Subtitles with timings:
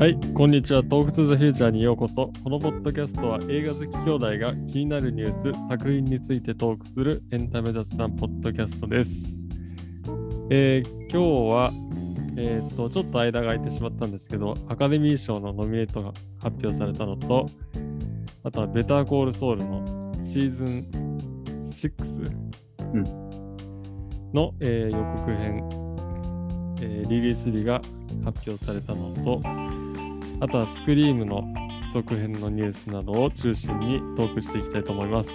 [0.00, 0.82] はい、こんにちは。
[0.82, 2.32] トークツーザフューチャーにようこそ。
[2.42, 9.44] このポッドキャストは映画好き兄弟が気になるニュース、作品についてトークするエンタメ雑談ポッドキャストです。
[10.48, 11.70] えー今日は、
[12.38, 17.44] えーと、ちょっと間が空いてしまったんですけど、アカデミー賞のノミネートが発表されたのと、
[18.42, 20.88] あとはベターコールソウルのシーズン
[21.68, 22.32] 6
[22.94, 23.04] うん
[24.32, 25.68] の、えー予告編、
[26.80, 27.82] えーリリース日が
[28.24, 29.42] 発表されたのと、
[30.42, 31.44] あとはスクリームの
[31.92, 35.30] 続編のニュースなどを中心にトークしていきたいと思います。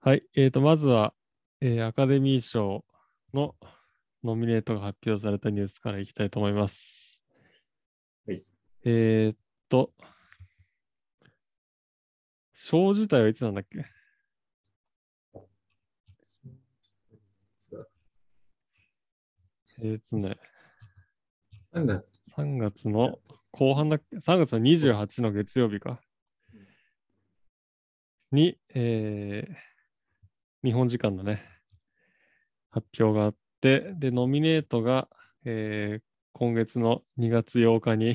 [0.00, 1.14] はい、えー、とまずは、
[1.60, 2.84] えーアカデミー賞
[3.32, 3.54] の
[4.24, 7.22] ノミネートが発表されたニュースからいきたいと思います。
[8.26, 8.42] はい。
[8.84, 9.36] えー、っ
[9.68, 9.92] と、
[12.54, 13.84] 賞自体はいつなんだっけ？
[19.80, 20.36] えー、っとね、
[21.74, 22.20] 3月。
[22.36, 23.18] 3月の
[23.52, 26.00] 後半だっけ ?3 月の28の月曜日か。
[28.32, 29.54] に、えー
[30.64, 31.40] 日本時間のね、
[32.70, 35.08] 発表があって、で、ノミネートが、
[35.44, 36.02] えー
[36.32, 38.14] 今月の2月8日に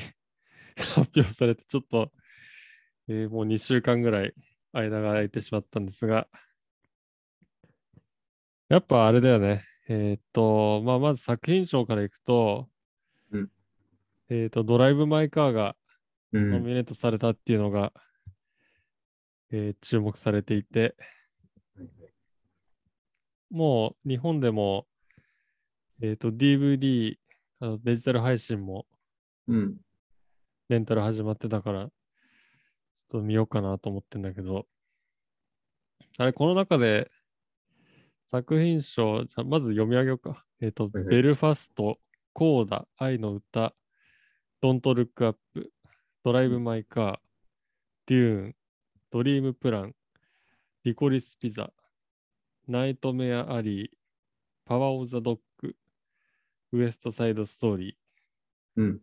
[0.95, 2.11] 発表されて、ちょっと、
[3.07, 4.33] えーもう2週間ぐらい
[4.73, 6.27] 間が空いてしまったんですが、
[8.69, 9.63] やっぱあれだよね。
[9.87, 12.69] えーっと、まあ、まず作品賞からいくと、
[13.33, 13.49] うん
[14.29, 15.75] えーっと、ドライブ・マイ・カーが
[16.33, 16.51] うん。
[16.51, 17.93] ノミネートされたっていうのが、
[19.51, 20.95] えー注目されていて、
[23.51, 24.87] もう日本でも、
[26.01, 27.15] えっ、と、DVD、
[27.59, 28.87] あのデジタル配信も
[29.47, 29.77] うん。
[30.69, 31.91] レンタル始まってたから、ちょっ
[33.09, 34.65] と見ようかなと思ってんだけど、
[36.17, 37.11] あれ、この中で
[38.31, 40.43] 作品賞、じゃあまず読み上げようか。
[40.61, 41.99] えっ、と、はいはいベルファスト、
[42.35, 43.75] コーダ、愛の歌、
[44.59, 45.71] ドントルックアップ、
[46.23, 47.15] ドライブ・マイ・カー、
[48.07, 48.55] デューン、
[49.11, 49.93] ドリーム・プラン、
[50.83, 51.71] リコリス・ピザ、
[52.67, 53.89] ナイトメア・アリー、
[54.65, 55.75] パワー・オブ・ザ・ドッグ、
[56.71, 58.81] ウエスト・サイド・ストーリー。
[58.81, 58.99] うん。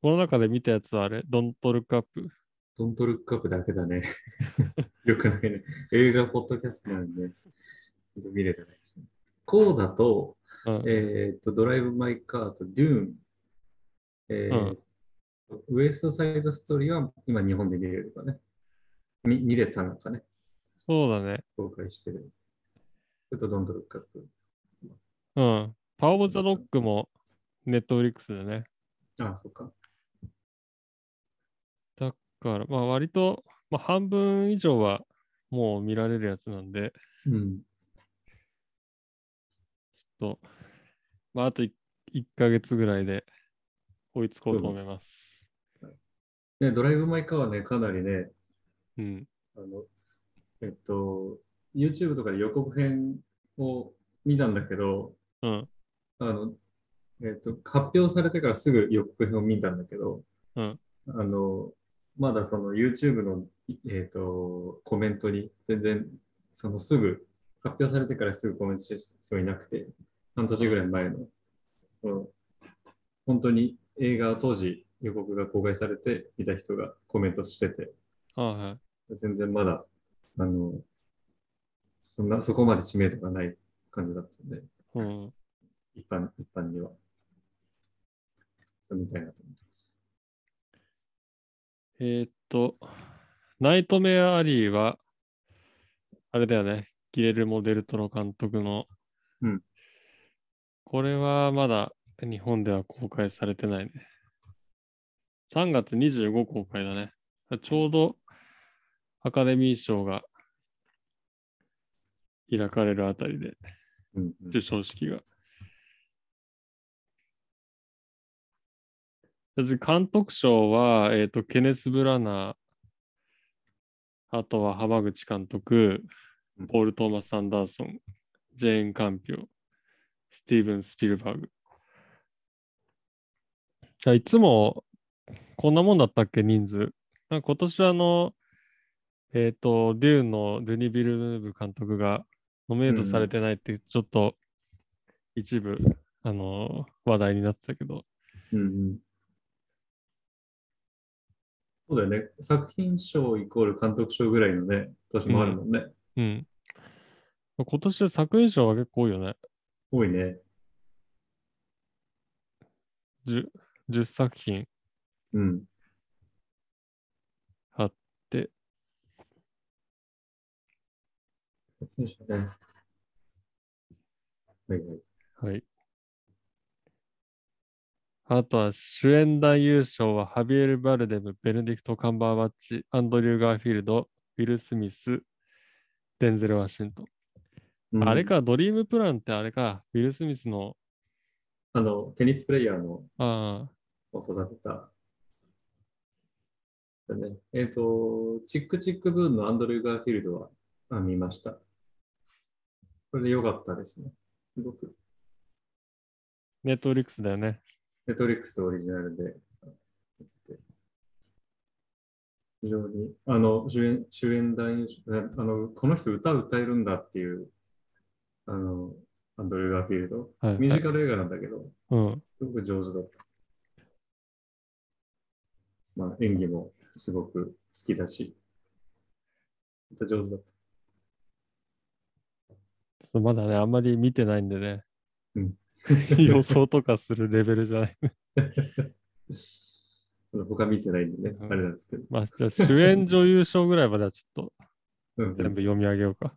[0.00, 2.30] この中で見たやつはあれ、ドントルックアップ。
[2.78, 4.02] ドントルックアップだけだね。
[5.04, 5.64] よくないね。
[5.90, 8.78] 映画ポッドキャストなんで、ちょっと見れてない
[9.46, 9.62] ですね。
[9.68, 10.36] こうだと、
[10.66, 13.14] うんえっと、ドライブ・マイ・カーとデューン、
[14.28, 14.76] えー
[15.68, 18.38] ウエスト・サイド・ストーリーは今日本で見れるかね。
[19.22, 20.22] 見見れたのかね。
[20.86, 21.44] そうだね。
[21.56, 22.30] 公開してる。
[23.30, 24.26] ちょっとドントルックアップ。
[25.36, 25.76] うん。
[25.98, 27.08] パワーオブザドッグも
[27.64, 28.64] ネットフリックスでね。
[29.20, 29.72] ああ、そっか。
[31.96, 35.02] だから、まあ割と、まあ半分以上は
[35.50, 36.92] もう見られるやつなんで、
[37.24, 37.60] うん。
[40.18, 40.38] と、
[41.34, 41.72] まああと 1,
[42.36, 43.24] ヶ月ぐらいで
[44.14, 45.46] 追いつこうと思います。
[46.60, 48.30] ね、ドライブ・マイ・カーはね、かなりね、
[48.96, 49.28] うん。
[49.56, 49.84] あの、
[50.62, 51.38] えっと、
[51.74, 53.16] YouTube とかで予告編
[53.58, 53.92] を
[54.24, 55.68] 見たんだけど、うん。
[56.18, 56.54] あの、
[57.22, 60.22] えっと、発表されてからすぐ予告編を見たんだけど、
[60.56, 60.78] うん
[61.08, 61.70] あの、
[62.18, 63.44] まだその YouTube の、
[63.88, 66.06] えっと、コメントに全然、
[66.52, 67.26] そのすぐ、
[67.66, 69.88] 発表されてからすぐコメントしてる人いなくて、
[70.36, 71.16] 半年ぐらい前の、
[72.02, 72.28] うん
[73.26, 77.90] 本当に映画当時予告が公開されて見た人がコメントしてて、
[78.36, 78.78] はいは
[79.10, 79.16] い。
[79.20, 79.84] 全然まだ、
[80.38, 80.74] あの、
[82.04, 83.56] そんな、そこまで知名度がない
[83.90, 84.62] 感じだったんで、
[84.94, 85.32] うん。
[85.96, 86.90] 一般、一般には。
[88.82, 89.96] そうみたいなと思ってます。
[91.98, 92.76] えーっと、
[93.58, 95.00] ナイトメア・アリーは、
[96.30, 96.92] あれだよね。
[97.16, 98.84] ギレルモ・デルトロ監督の。
[99.40, 99.62] うん
[100.84, 103.92] これはまだ日本では公開されてないね。
[105.52, 107.12] 3月25公開だね。
[107.62, 108.16] ちょうど
[109.22, 110.22] アカデミー賞が
[112.50, 113.56] 開かれるあたりで、
[114.14, 115.20] うんうん授賞式が。
[119.84, 126.06] 監督賞は、えっ、と、ケネス・ブラナー、あとは浜口監督うん、
[126.68, 128.00] ポール・トーマス・アンダーソン、
[128.54, 129.44] ジェーン・カンピョ、
[130.30, 131.50] スティーブン・スピルバーグ。
[133.98, 134.84] じゃあ、いつも
[135.56, 136.92] こんなもんだったっけ、人数。
[137.28, 138.34] なんか今年はあの、
[139.32, 142.24] えっ、と、デューンのドゥニ・ビルヌーブ監督が
[142.68, 144.36] ノミネートされてないって、ちょっと
[145.34, 145.78] 一部、
[146.22, 148.04] あの話題になってたけど、
[148.52, 148.98] うんうん
[151.88, 152.30] そうだよね。
[152.40, 155.78] 作品賞イコール監督賞ぐらいのね、年もあるもんね。
[155.78, 155.92] うん。
[156.16, 159.36] 今年作品賞は結構多いよね。
[159.92, 160.38] 多いね。
[163.26, 163.46] 10,
[163.90, 164.66] 10作品
[165.34, 165.64] うん。
[167.72, 167.92] あっ
[168.30, 168.50] て、
[171.98, 172.36] よしね。
[174.68, 175.00] はいはい。
[175.34, 175.64] はい。
[178.28, 184.08] あとは主演男優賞はハビエル・バルデム、ベネディクト・カンバーバッチ、アンドリュー・ガーフィールド、
[184.38, 185.22] ウィル・スミス、
[186.18, 187.06] デンゼル・ワシントン。
[187.92, 188.24] うんあれ。
[188.24, 190.76] か、ドリームプランってあれか、ウィル・スミスの、
[191.72, 193.68] あの、テニスプレイヤーのあ
[194.12, 194.90] を育てた。
[197.08, 200.50] だね、えっ、と、チックチックブーンのアンドリュー・ガーフィールドは
[200.90, 201.52] あ見ました。
[203.12, 204.10] これで良かったですね。
[204.54, 204.94] すごく。
[206.64, 207.60] ネットフリックスだよね。
[208.06, 209.36] ネットフリックスオリジナルで。
[212.60, 214.86] 非常に、あの、主演、主演男優
[215.36, 217.48] あの、この人歌歌えるんだっていう、
[218.46, 218.92] あの、
[219.36, 220.30] アンドリュー・ガーフィールド。
[220.40, 222.22] はい、ミュージカル映画なんだけど、うん。
[222.38, 223.24] すごく上手だった。
[225.96, 228.34] まあ、演技もすごく好きだし、
[230.00, 230.40] 上手だっ
[233.12, 233.20] た。
[233.20, 234.84] まだね、あんまり見てないんでね。
[235.34, 235.54] うん
[236.18, 237.96] 予想とかするレベルじゃない。
[240.44, 242.04] 他見てないんでね、うんあれなんですけど。
[242.10, 244.48] まあ、じゃあ主演女優賞ぐらいまではちょっ
[245.18, 246.34] うんと全部読み上げようか。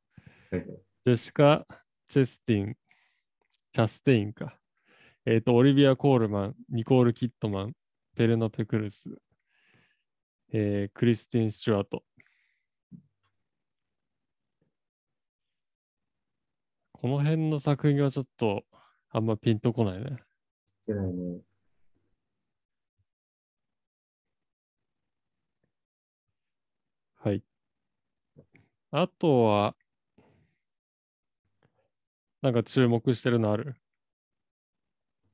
[1.06, 1.66] ジェシカ・
[2.07, 2.78] チェスティン、
[3.74, 4.57] チャステインか。
[5.25, 7.74] えっ、と、オリビア・コールマン、ニコール・キットマン、
[8.16, 9.10] ペルノ・ペクルス、
[10.52, 12.04] えークリスティン・スチュワート。
[16.94, 18.63] この辺の作品はちょっと
[19.12, 20.06] あんまピンとこないね。
[20.06, 21.40] いけないね。
[27.21, 27.44] はい。
[28.92, 29.75] あとは、
[32.42, 33.75] なんか注目してるのある？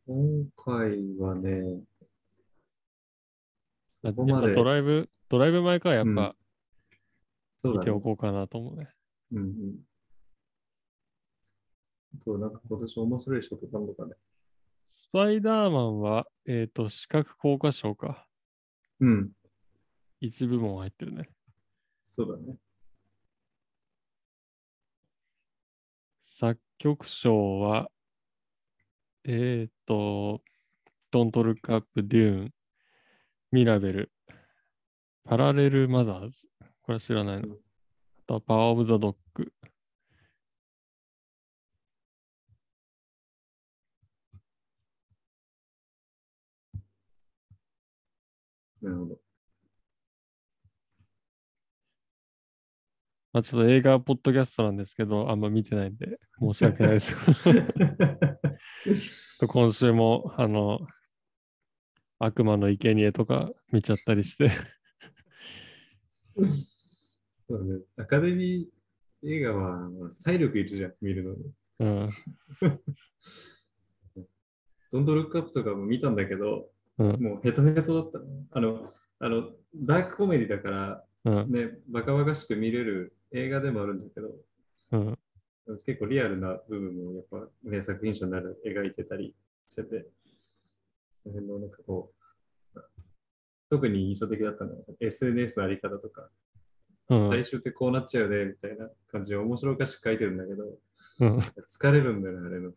[0.08, 1.84] 今回はね、
[4.04, 6.36] あここまドライブ、ドライブ前からやっうんぱ見
[7.58, 7.86] そうだね。
[7.86, 8.90] ておこうかなと思うね。
[9.32, 9.76] うんうん。
[12.20, 14.16] あと、なんか今年面白い人とかあるのかね。
[14.88, 18.28] スパイダーマンは、えっ、と、視覚効果賞か。
[19.00, 19.32] うん。
[20.20, 21.30] 一部門入ってるね。
[22.06, 22.57] そうだね。
[26.22, 27.90] 作曲賞は、
[29.24, 30.42] えっ、と、
[31.12, 32.52] Don't Look Up Dune、
[33.52, 34.12] ミラベル、
[35.24, 36.48] パラレルマザーズ。
[36.81, 37.56] これは知らないの？
[37.56, 37.57] あ
[38.28, 39.51] とはパワーオブザドッグ。
[48.81, 49.25] なるほど。
[53.36, 57.14] まあ、ちょっと映画ポッドキャストなんですけど、あんま見てないんで、申し訳ないです。
[59.46, 60.88] 今週も、あの、
[62.18, 64.50] 悪魔の生贄とか見ちゃったりして。
[67.50, 67.82] そうだね。
[67.98, 69.92] アカデミー映画は
[70.24, 71.52] 体力いるじゃん、見るのに。
[71.80, 72.08] うん。
[74.94, 77.22] ドントルックアップとかも見たんだけど、うん。
[77.22, 78.46] もうヘトヘトだったね。
[78.52, 81.52] あの、あの、ダークコメディだから、うん。
[81.52, 84.30] ね、バカバカしく見れる映画でもあるんだけど、
[84.92, 85.18] うん。
[85.86, 89.36] 結構リアルな部分もやっぱ、ね、作品賞になる描いてたり
[89.68, 90.06] してて、
[91.24, 92.13] その辺のなんかこ
[92.75, 92.80] う、
[93.70, 96.30] 特に印象的だったのは SNS のあり方とか、
[97.10, 97.30] うん。
[97.30, 100.63] ってこうなっちゃうねみたいな感じで面白おかしく書いてるんだけど、
[101.20, 102.74] うん疲れるんだよね、あれの。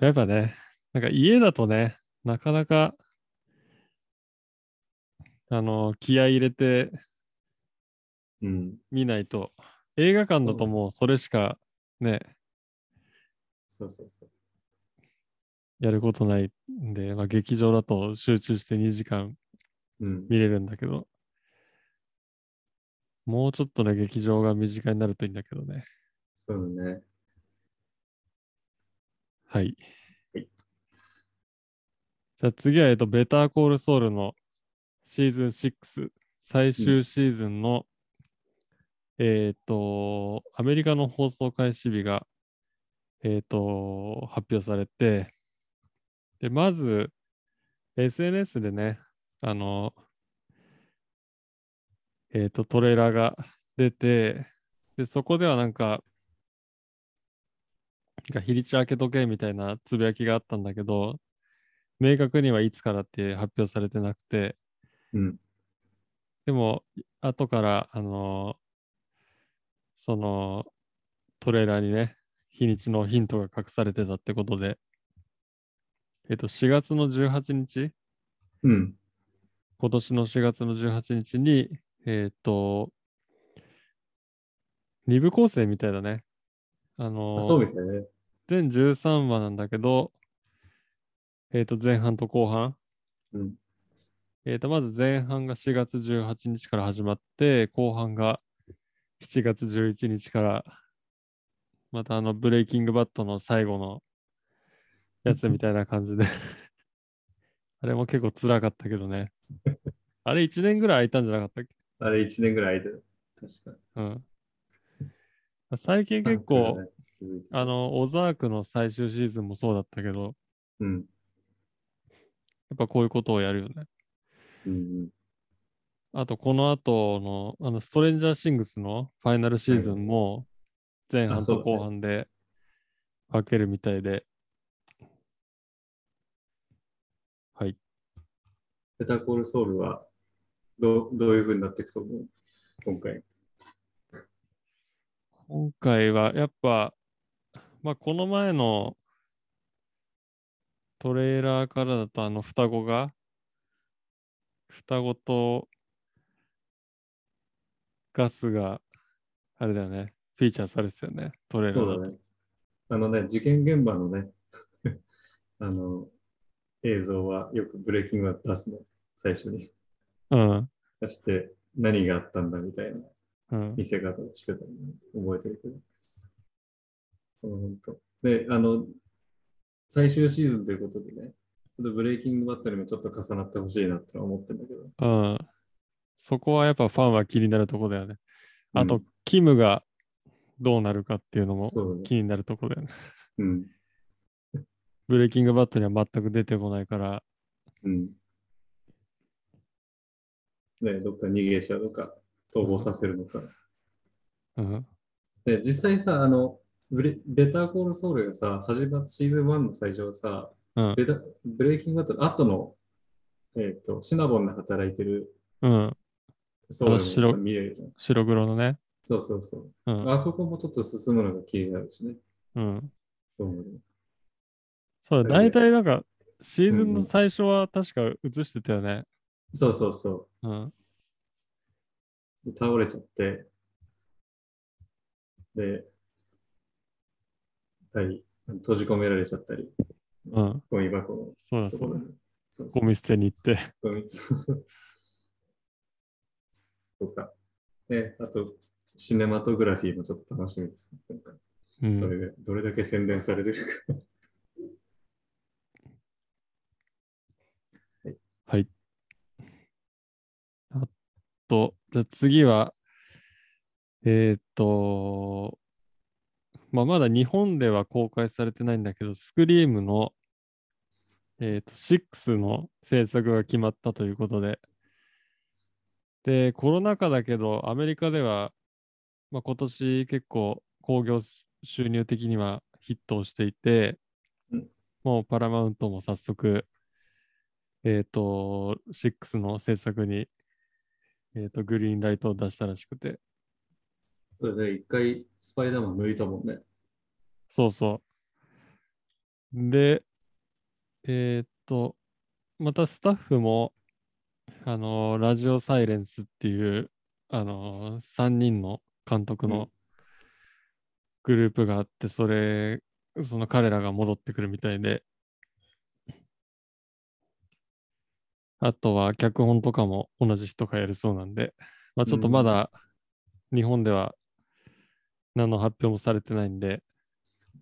[0.00, 0.54] やっぱね、
[0.92, 2.94] なんか家だとね、なかなか、
[5.48, 6.90] あの、気合い入れて
[8.42, 8.76] うん。
[8.90, 9.52] 見ないと、
[9.96, 11.58] 映画館だともうそれしか
[12.00, 12.20] ね、
[13.68, 14.30] そうそうそう。
[15.78, 19.34] やることないんで、まあ、劇場だと集中して2時間
[20.00, 20.26] うん。
[20.28, 21.06] 見れるんだけど、
[23.24, 25.84] もうちょっとね、劇場が身近になるといいんだけどね。
[26.34, 27.02] そうだね。
[29.46, 29.76] はい。
[30.32, 30.48] はい
[32.38, 34.34] じゃあ次は、えっと、ベターコールソウルの
[35.06, 37.86] シーズン6、最終シーズンの、
[39.18, 42.26] えっと、アメリカの放送開始日が、
[43.22, 45.32] えっと、発表されて、
[46.40, 47.10] で、まず、
[47.96, 48.98] SNS でね、
[49.40, 49.94] あの、
[52.34, 53.36] えっと、トレーラーが
[53.76, 54.46] 出て、
[54.96, 56.02] で、そこではなんか、
[58.28, 61.20] なんか日にち開けとけみたいなつぶやきがあったんだけど、
[62.00, 64.56] 明確にはいつからって発表されてなくて、
[65.12, 65.36] うん。
[66.46, 66.84] でも、
[67.20, 68.56] 後から、あの
[69.98, 70.64] その
[71.40, 72.16] トレーラーにね、
[72.50, 74.78] 日にちのヒントが隠されてたってことで、
[76.30, 77.92] えっと、4月の18日、
[78.62, 78.94] うん。
[79.78, 81.68] 今年の4月の18日に、
[82.06, 82.90] えっと、
[85.06, 86.24] 二部構成みたいだね。
[86.96, 88.06] あのあそうみたいね。
[88.48, 90.12] 全13話なんだけど、
[91.52, 92.76] えっと、前半と後半。
[93.32, 93.54] うん。
[94.48, 98.40] えっと、まず前半が4月18日から始まって、後半が
[99.20, 100.64] 7月11日から、
[101.90, 104.04] またあの、ブレイキングバットの最後の
[105.24, 106.26] やつみたいな感じで。
[107.82, 109.32] あれも結構辛かったけどね。
[110.22, 111.74] あれ1年ぐらい空いたんじゃなかったっけ？
[111.98, 113.04] あれ1年ぐらい空いてる。
[113.34, 114.02] 確かう
[115.74, 115.76] ん。
[115.76, 116.24] 最近に。
[116.24, 116.88] 結構、
[117.50, 120.36] あの、オザークの最終シーズンもそうだったけど、
[120.78, 121.04] うん。
[122.70, 123.88] やっぱこういうことをやるよね。
[124.66, 125.08] うん。
[126.12, 127.20] あと、この後
[127.60, 130.46] の、あの、ストレンジャーシングスのファイナルシーズンも、
[131.12, 132.26] 前半と後半で
[133.28, 134.24] 分けるみたいで、
[137.54, 137.76] はい。
[138.98, 140.04] ベタコールソウルは
[140.78, 142.26] どうどういう風になっていくと思う？
[142.84, 143.22] 今回。
[145.48, 146.92] 今回はやっぱ、
[147.82, 148.96] まあ、この前の
[150.98, 153.12] トレーラーからだと、あの、双子が、
[154.68, 155.68] 双子と
[158.12, 158.80] ガスが、
[159.58, 161.84] あれだよね、フィーチャーされてたよね、トレーラー。
[161.84, 162.16] そうだね。
[162.88, 164.30] あのね、事件現場のね、
[165.58, 166.08] あの、
[166.82, 168.78] 映像はよくブレイキングは出すの、
[169.16, 169.70] 最初に。
[170.30, 170.70] うん。
[171.00, 173.00] 出して何があったんだみたいな
[173.52, 173.74] うん。
[173.76, 174.66] 見せ方をしてたの、
[175.14, 175.78] 覚えてるけど。
[177.42, 178.00] 本当。
[178.22, 178.86] で、あの、
[179.88, 181.32] 最終シーズンということでね、
[181.78, 184.90] ブレイキングバットにもちょっと重なってほしいなって思ってるんだけど。
[184.98, 185.38] うん。
[186.18, 188.16] そこはやっぱファンは気になるところだよね。
[188.72, 189.82] あと、うんキムが
[190.60, 191.68] どうなるかっていうのも。
[192.04, 192.94] 気になるところだよね。
[193.38, 193.66] うん。
[195.08, 197.22] ブレイキングバットには全く出てこないから、
[197.82, 198.08] うん。
[200.80, 202.14] ね、どっか逃げちゃうのか、
[202.54, 203.42] 逃亡させるのか。
[204.56, 204.86] うん。
[205.44, 206.58] で、実際さ、あの、
[206.90, 207.16] ベ
[207.52, 210.96] ターコールソウルがさ、始まったシーズン1の最初はさ、うん。
[211.44, 212.74] ブレイキングバットの後の、
[213.56, 215.96] えっ、と、シナボンで働いてるうん。
[216.70, 217.92] ソウルも白さ見える。
[217.96, 218.78] 白黒のね。
[219.04, 219.92] そうそうそう。
[219.92, 220.12] うん。
[220.12, 222.16] あそこもちょっと進むのが気になるしね。
[222.56, 222.92] うん。
[223.38, 223.64] そう
[225.02, 226.02] そうだ、大体なんか、
[226.42, 229.04] シーズンのうんうん最初は確か映してたよね。
[229.54, 230.64] そうそうそうん。
[230.64, 230.72] う。
[232.58, 233.46] 倒れちゃって、
[235.54, 235.84] で、
[237.92, 239.68] たり、閉じ込められちゃったり、
[240.32, 240.62] うん。
[240.70, 242.00] ゴミ箱のそうだそうだ。
[242.50, 243.58] そうゴミ捨てに行って。
[243.82, 244.04] ゴミ
[246.98, 247.32] とか。
[247.88, 248.56] で、あと、
[248.96, 250.98] シネマトグラフィーもちょっと楽しみですね。
[251.08, 251.34] 今回
[251.82, 252.00] うん。
[252.00, 253.94] どれだどれだけ洗練されてるか。
[258.48, 258.68] はい。
[260.70, 260.88] あ
[261.48, 262.74] と、じゃあ次は、
[264.04, 265.58] えーっと、
[266.72, 270.12] まあ、まだ日本では公開されてないんだけど、スクリームの、
[271.38, 274.58] えーっと、6の制作が決まったということで、
[276.24, 278.52] で、コロナ禍だけど、アメリカでは、
[279.30, 281.20] まあ、今年結構興行
[281.62, 283.98] 収入的にはヒットをしていて
[284.52, 284.68] うん、
[285.04, 286.66] もうパラマウントも早速、
[287.84, 290.28] えっ、と、6の制作に、
[291.34, 293.18] えっ、と、グリーンライトを出したらしくて、
[294.38, 296.58] それで一回スパイダーマン抜いたもんね。
[297.48, 298.02] そうそ
[299.54, 299.70] う。
[299.70, 300.02] で、
[301.08, 301.96] えっ、と、
[302.58, 303.72] またスタッフも、
[304.64, 306.90] あのラジオサイレンスっていう、
[307.28, 309.68] あの3人の監督うんの
[311.22, 312.80] グループがあって、それ、
[313.22, 315.02] その彼らが戻ってくるみたいで、
[318.58, 321.54] あとは脚本とかも同じ人がやるそうなんで、
[321.94, 322.70] まあちょっとまだ
[323.54, 324.14] 日本では
[325.36, 326.82] 何の発表もされてないんで、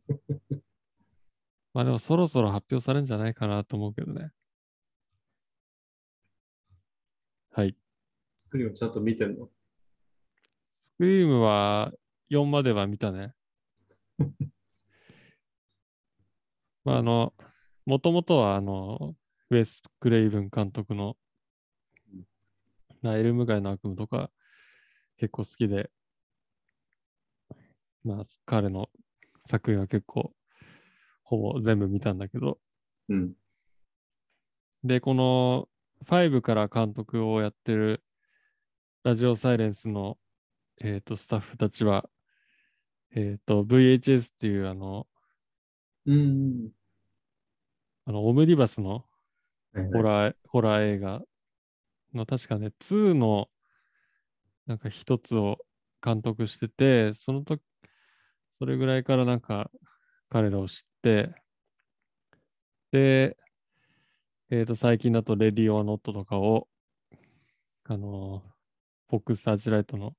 [1.74, 4.30] まあでもそろそろ発表されるんじゃないかなと思うけどね。
[7.50, 7.76] はい。
[8.36, 9.50] スクリーンちゃんと見てんの？
[10.80, 11.92] スクリームは
[12.28, 13.34] 4までは見たね。
[16.84, 17.34] まああの、
[17.86, 19.16] もともとはあの、
[19.50, 21.16] ウェス・クレイブン監督の
[23.02, 24.30] ナイル・ムガイの悪夢とか
[25.16, 25.90] 結構好きで、
[28.04, 28.88] まあ彼の
[29.48, 30.32] 作品は結構
[31.22, 32.58] ほぼ全部見たんだけど、
[33.08, 33.32] うん。
[34.84, 35.68] で、この
[36.04, 38.02] 5から監督をやってる
[39.02, 40.18] ラジオサイレンスの、
[40.80, 42.08] えー、とスタッフたちは、
[43.14, 45.06] えっ、と、VHS っていうあの、
[46.06, 46.70] うん。
[48.06, 49.04] あの、オムニバスの
[49.92, 51.22] ホラー、ホラー映画
[52.12, 53.48] の確かね、2の
[54.66, 55.58] なんか一つを
[56.02, 57.62] 監督してて、その時、
[58.58, 59.70] それぐらいからなんか
[60.28, 61.34] 彼らを知って、
[62.92, 63.36] で、
[64.50, 66.68] えっ、と、最近だとレディオアノットとかを、
[67.84, 68.42] あの
[69.08, 70.14] フォックスサーチライトの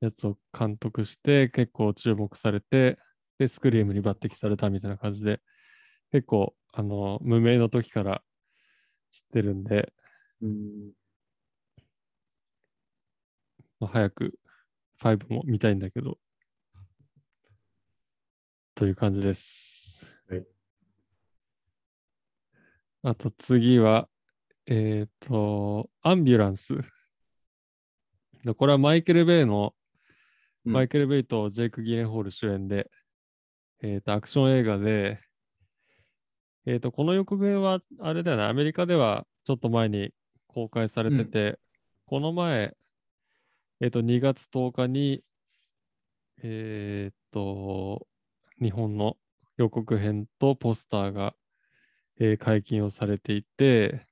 [0.00, 2.98] やつを監督して、結構注目されて、
[3.38, 5.40] で、スクリームに抜擢されたみたいな感じで、
[6.12, 8.22] 結構、あの無名の時から
[9.12, 9.92] 知ってるんで、
[10.42, 10.92] うん。
[13.80, 14.38] まあ、早く
[14.98, 16.18] 5も見たいんだけど、
[18.78, 20.06] という感じです。
[20.30, 20.46] はい。
[23.02, 24.08] あと次は、
[24.66, 26.78] えっ、と、アンビュランス。
[28.44, 29.74] でこれはマイケル・ベイの、
[30.64, 32.88] うんマイケル・ベイとジェイク・ギレンホール主演で、
[33.82, 35.18] えっ、と、アクション映画で、
[36.64, 40.12] えっ、と、この予告編は、あれだよね、アメリカではちょっと前に
[40.46, 41.58] 公開されてて、
[42.06, 42.76] この前、
[43.80, 45.24] えっ、と、2月10日に、
[46.44, 48.06] えっ、と、
[48.60, 49.16] 日本の
[49.56, 51.34] 予告編とポスターが、
[52.20, 54.06] えー解禁をされていて、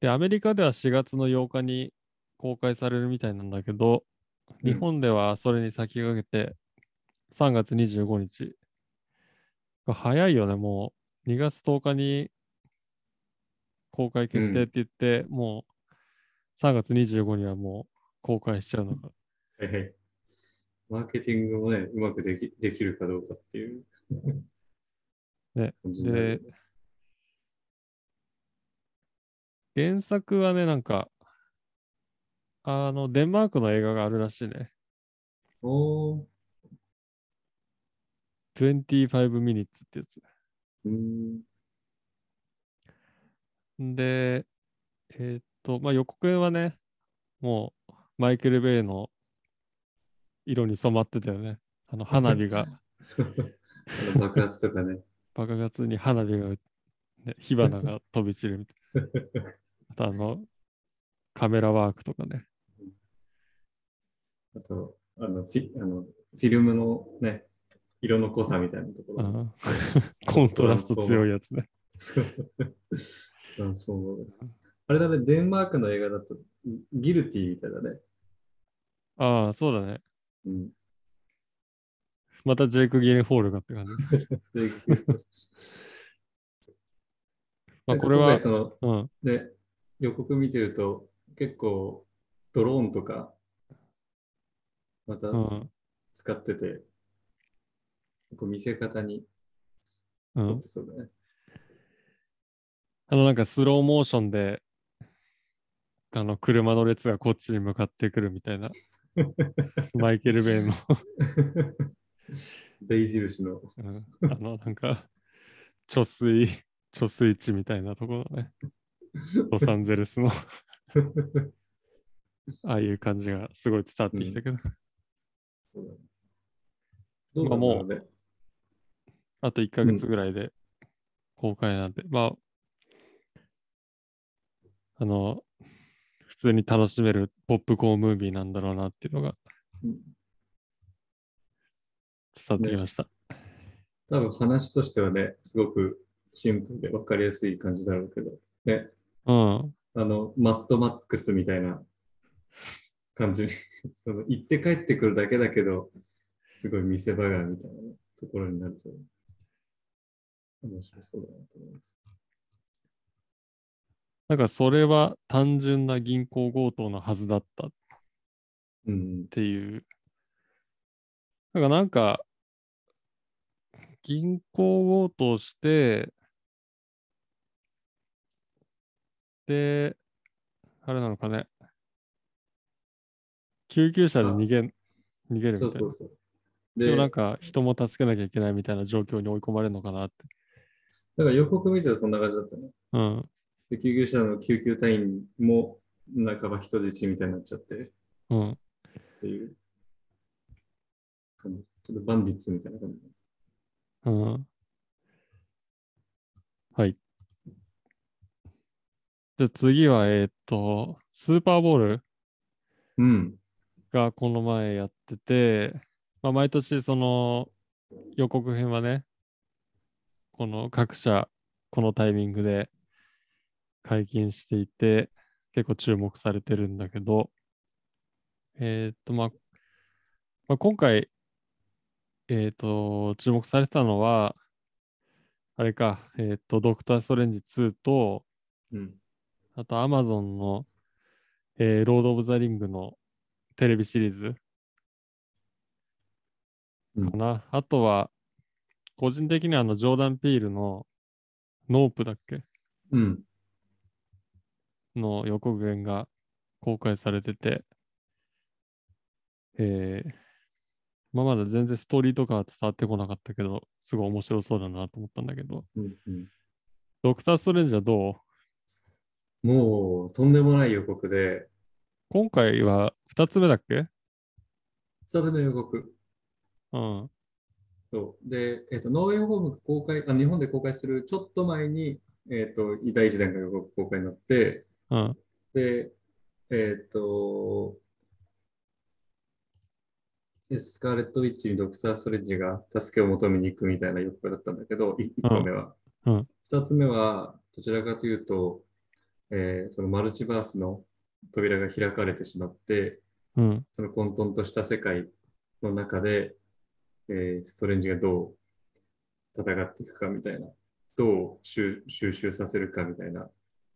[0.00, 1.92] で、アメリカでは4月の8日に
[2.38, 4.04] 公開されるみたいなんだけど、
[4.62, 6.56] うん日本ではそれに先駆けて
[7.32, 8.56] 3月25日。
[9.86, 10.92] 早いよね、も
[11.26, 12.30] う2月10日に
[13.92, 15.94] 公開決定って言って、もう
[16.60, 19.10] 3月25にはもう公開しちゃうのが。
[20.90, 23.84] マーケティングもね、うまくできできるかどうかっていう。
[25.54, 26.40] ねで、
[29.76, 31.08] 原作はね、なんか、
[32.64, 34.72] あの、デンマークの映画があるらしいね。
[35.62, 36.26] おー。
[38.56, 40.20] 25 minutes ってやつ。
[40.84, 41.40] うん。
[43.78, 44.44] で、
[45.10, 46.76] えーっと、まあ、予告編はね、
[47.40, 49.08] もう、マイケル・ベイの
[50.50, 51.58] 色に染まってたよね。
[51.88, 52.66] あの、花火が、
[54.18, 55.00] 爆発とかね。
[55.34, 56.58] 爆発に花火が、ね、
[57.38, 58.76] 火花が飛び散るみたい
[59.44, 59.54] な。
[59.90, 60.44] あと、あの、
[61.34, 62.46] カメラワークとかね。
[64.56, 67.46] あと、あの、フィあのフィルムのね、
[68.00, 69.28] 色の濃さみたいなところ。
[69.28, 69.52] うん
[70.26, 71.68] コントラスト強いやつね。
[74.86, 76.36] あれだね、デンマークの映画だと、
[76.92, 78.00] ギルティみたいだね。
[79.16, 80.02] ああ、そうだね。
[80.46, 80.70] うん。
[82.44, 83.92] またジェイク・ギレンホールがって感じ。
[84.54, 84.72] で
[87.86, 89.10] まあ、これはその、うん。
[89.22, 89.52] で、
[89.98, 92.06] 予告見てると、結構、
[92.52, 93.34] ドローンとか、
[95.06, 95.70] またうん。
[96.14, 96.82] 使ってて、
[98.36, 99.24] こう見せ方に。
[100.34, 101.10] そうだね。
[103.08, 104.62] あの、なんかスローモーションで、
[106.12, 108.70] あの、車の列がこっちに向かってくるみたいな、
[109.94, 110.72] マイケル・ベイの、
[112.82, 113.62] 大印の。
[113.76, 114.06] うん。
[114.22, 115.08] あの、なんか、
[115.88, 116.48] 貯水、
[116.92, 118.52] 貯水池みたいなところね。
[119.50, 120.30] ロサンゼルスの、
[122.64, 124.58] ああいう感じがすごい伝わってきたけど、
[125.72, 125.98] そうだね。
[127.34, 128.02] どうなんだろうね。
[129.40, 130.52] あと1ヶ月ぐらいで
[131.36, 132.32] 公開なんで、まあ、
[134.96, 135.79] あの、普
[136.40, 139.34] 通に楽しめるポップコーンムービーなんだろうなっていうのが
[139.84, 139.96] うん
[142.34, 143.06] 伝わってきました。
[144.08, 145.98] 多分話としてはね、すごく
[146.34, 148.30] シンプルで分かりやすい感じだろうけど、
[148.64, 148.88] ね、
[149.26, 149.74] うん。
[149.94, 151.82] あの、マッドマックスみたいな
[153.14, 153.48] 感じに
[154.02, 155.90] その行って帰ってくるだけだけど、
[156.54, 158.90] すごい見せ場がみたいなねところになると、
[160.62, 161.99] 面白そうだなと思います。
[164.30, 167.70] なんかそれは単純な銀行強盗のはずだったっ
[168.86, 169.28] うん。
[169.30, 169.84] ていう。
[171.52, 172.24] なんかなんか、
[174.02, 176.12] 銀行強盗して、
[179.46, 179.96] で、
[180.82, 181.48] あれなのかね。
[183.68, 184.74] 救急車で逃げん、
[185.30, 185.58] 逃げるみたいな。
[185.58, 186.10] そうそうそう。
[186.78, 190.16] でで、もなんか人も助けなきゃいけないみたいな状況に追い込まれるのかなって。
[191.16, 192.70] だから予告見てたらそんな感じだったね。
[192.92, 193.30] うん。
[193.70, 195.78] で救急車の救急隊員も
[196.14, 197.88] 半ば人質みたいになっちゃってっ
[198.30, 198.58] うん。
[199.20, 199.54] ていう。
[201.42, 202.98] ちょっとバンディッツみたいな感じ。
[204.04, 204.46] うん。
[206.74, 206.96] はい。
[209.38, 212.02] じゃあ次は、えーっと、スーパーボール
[212.98, 213.36] うん。
[213.92, 215.80] がこの前やってて、
[216.22, 217.48] まあ、毎年その
[218.16, 219.04] 予告編はね、
[220.32, 221.28] この各社、
[221.70, 222.68] このタイミングで
[223.82, 225.10] 解禁していて、
[225.52, 227.30] 結構注目されてるんだけど、
[228.58, 229.30] えっ、と、まあ、
[230.48, 231.08] まあ、今回、
[232.28, 234.36] えっ、と、注目されたのは、
[235.56, 238.24] あれか、えっ、と、ドクター・ストレンジ2と、
[238.72, 238.94] うん。
[239.54, 240.66] あと、アマゾンの、
[241.58, 242.96] えーロード・オブ・ザ・リングの
[243.56, 244.34] テレビシリーズ
[246.96, 247.44] うんかな。
[247.50, 248.10] あとは、
[248.96, 250.86] 個人的にはあの、ジョーダン・ピールの
[251.68, 252.42] ノープだっけ？
[252.92, 253.22] うん。
[254.96, 256.08] の予告編が
[256.60, 257.64] 公開されてて、
[259.58, 260.10] えー
[261.12, 265.94] まあ、まだ全然ストーリーとかは伝わってこなかったけど、すごい面白そうだなと思ったんだけど、うん。
[266.06, 266.28] うん。
[267.02, 268.20] ドクター・ストレンジはど
[269.42, 269.46] う？
[269.46, 271.48] もう、とんでもない予告で、
[272.10, 273.88] 今回は2つ目だっけ？
[275.08, 275.94] 二つ目の予告。
[276.72, 277.10] うん。
[277.92, 281.98] そうで、えっと、ノーウェイホームが公開、あ、日本で公開するちょっと前に、
[282.30, 285.16] えっと、第一弾が予告公開になって、うん。
[285.54, 285.92] で、
[286.50, 287.76] えっと、
[290.48, 295.74] でスカーレット・ウィッチにドクター・ストレンジが助けを求めに行くみたいな予告だったんだけど、1個目は。
[296.06, 298.60] うん2つ目は、どちらかというと、
[299.30, 300.82] えーそのマルチバースの
[301.32, 302.98] 扉が開かれてしまって、
[303.36, 303.66] うん。
[303.72, 305.06] その混沌とした世界
[305.62, 306.34] の中で、
[307.08, 308.34] えーストレンジがど
[309.36, 310.48] う戦っていくかみたいな、
[310.96, 313.30] どう収収集させるかみたいな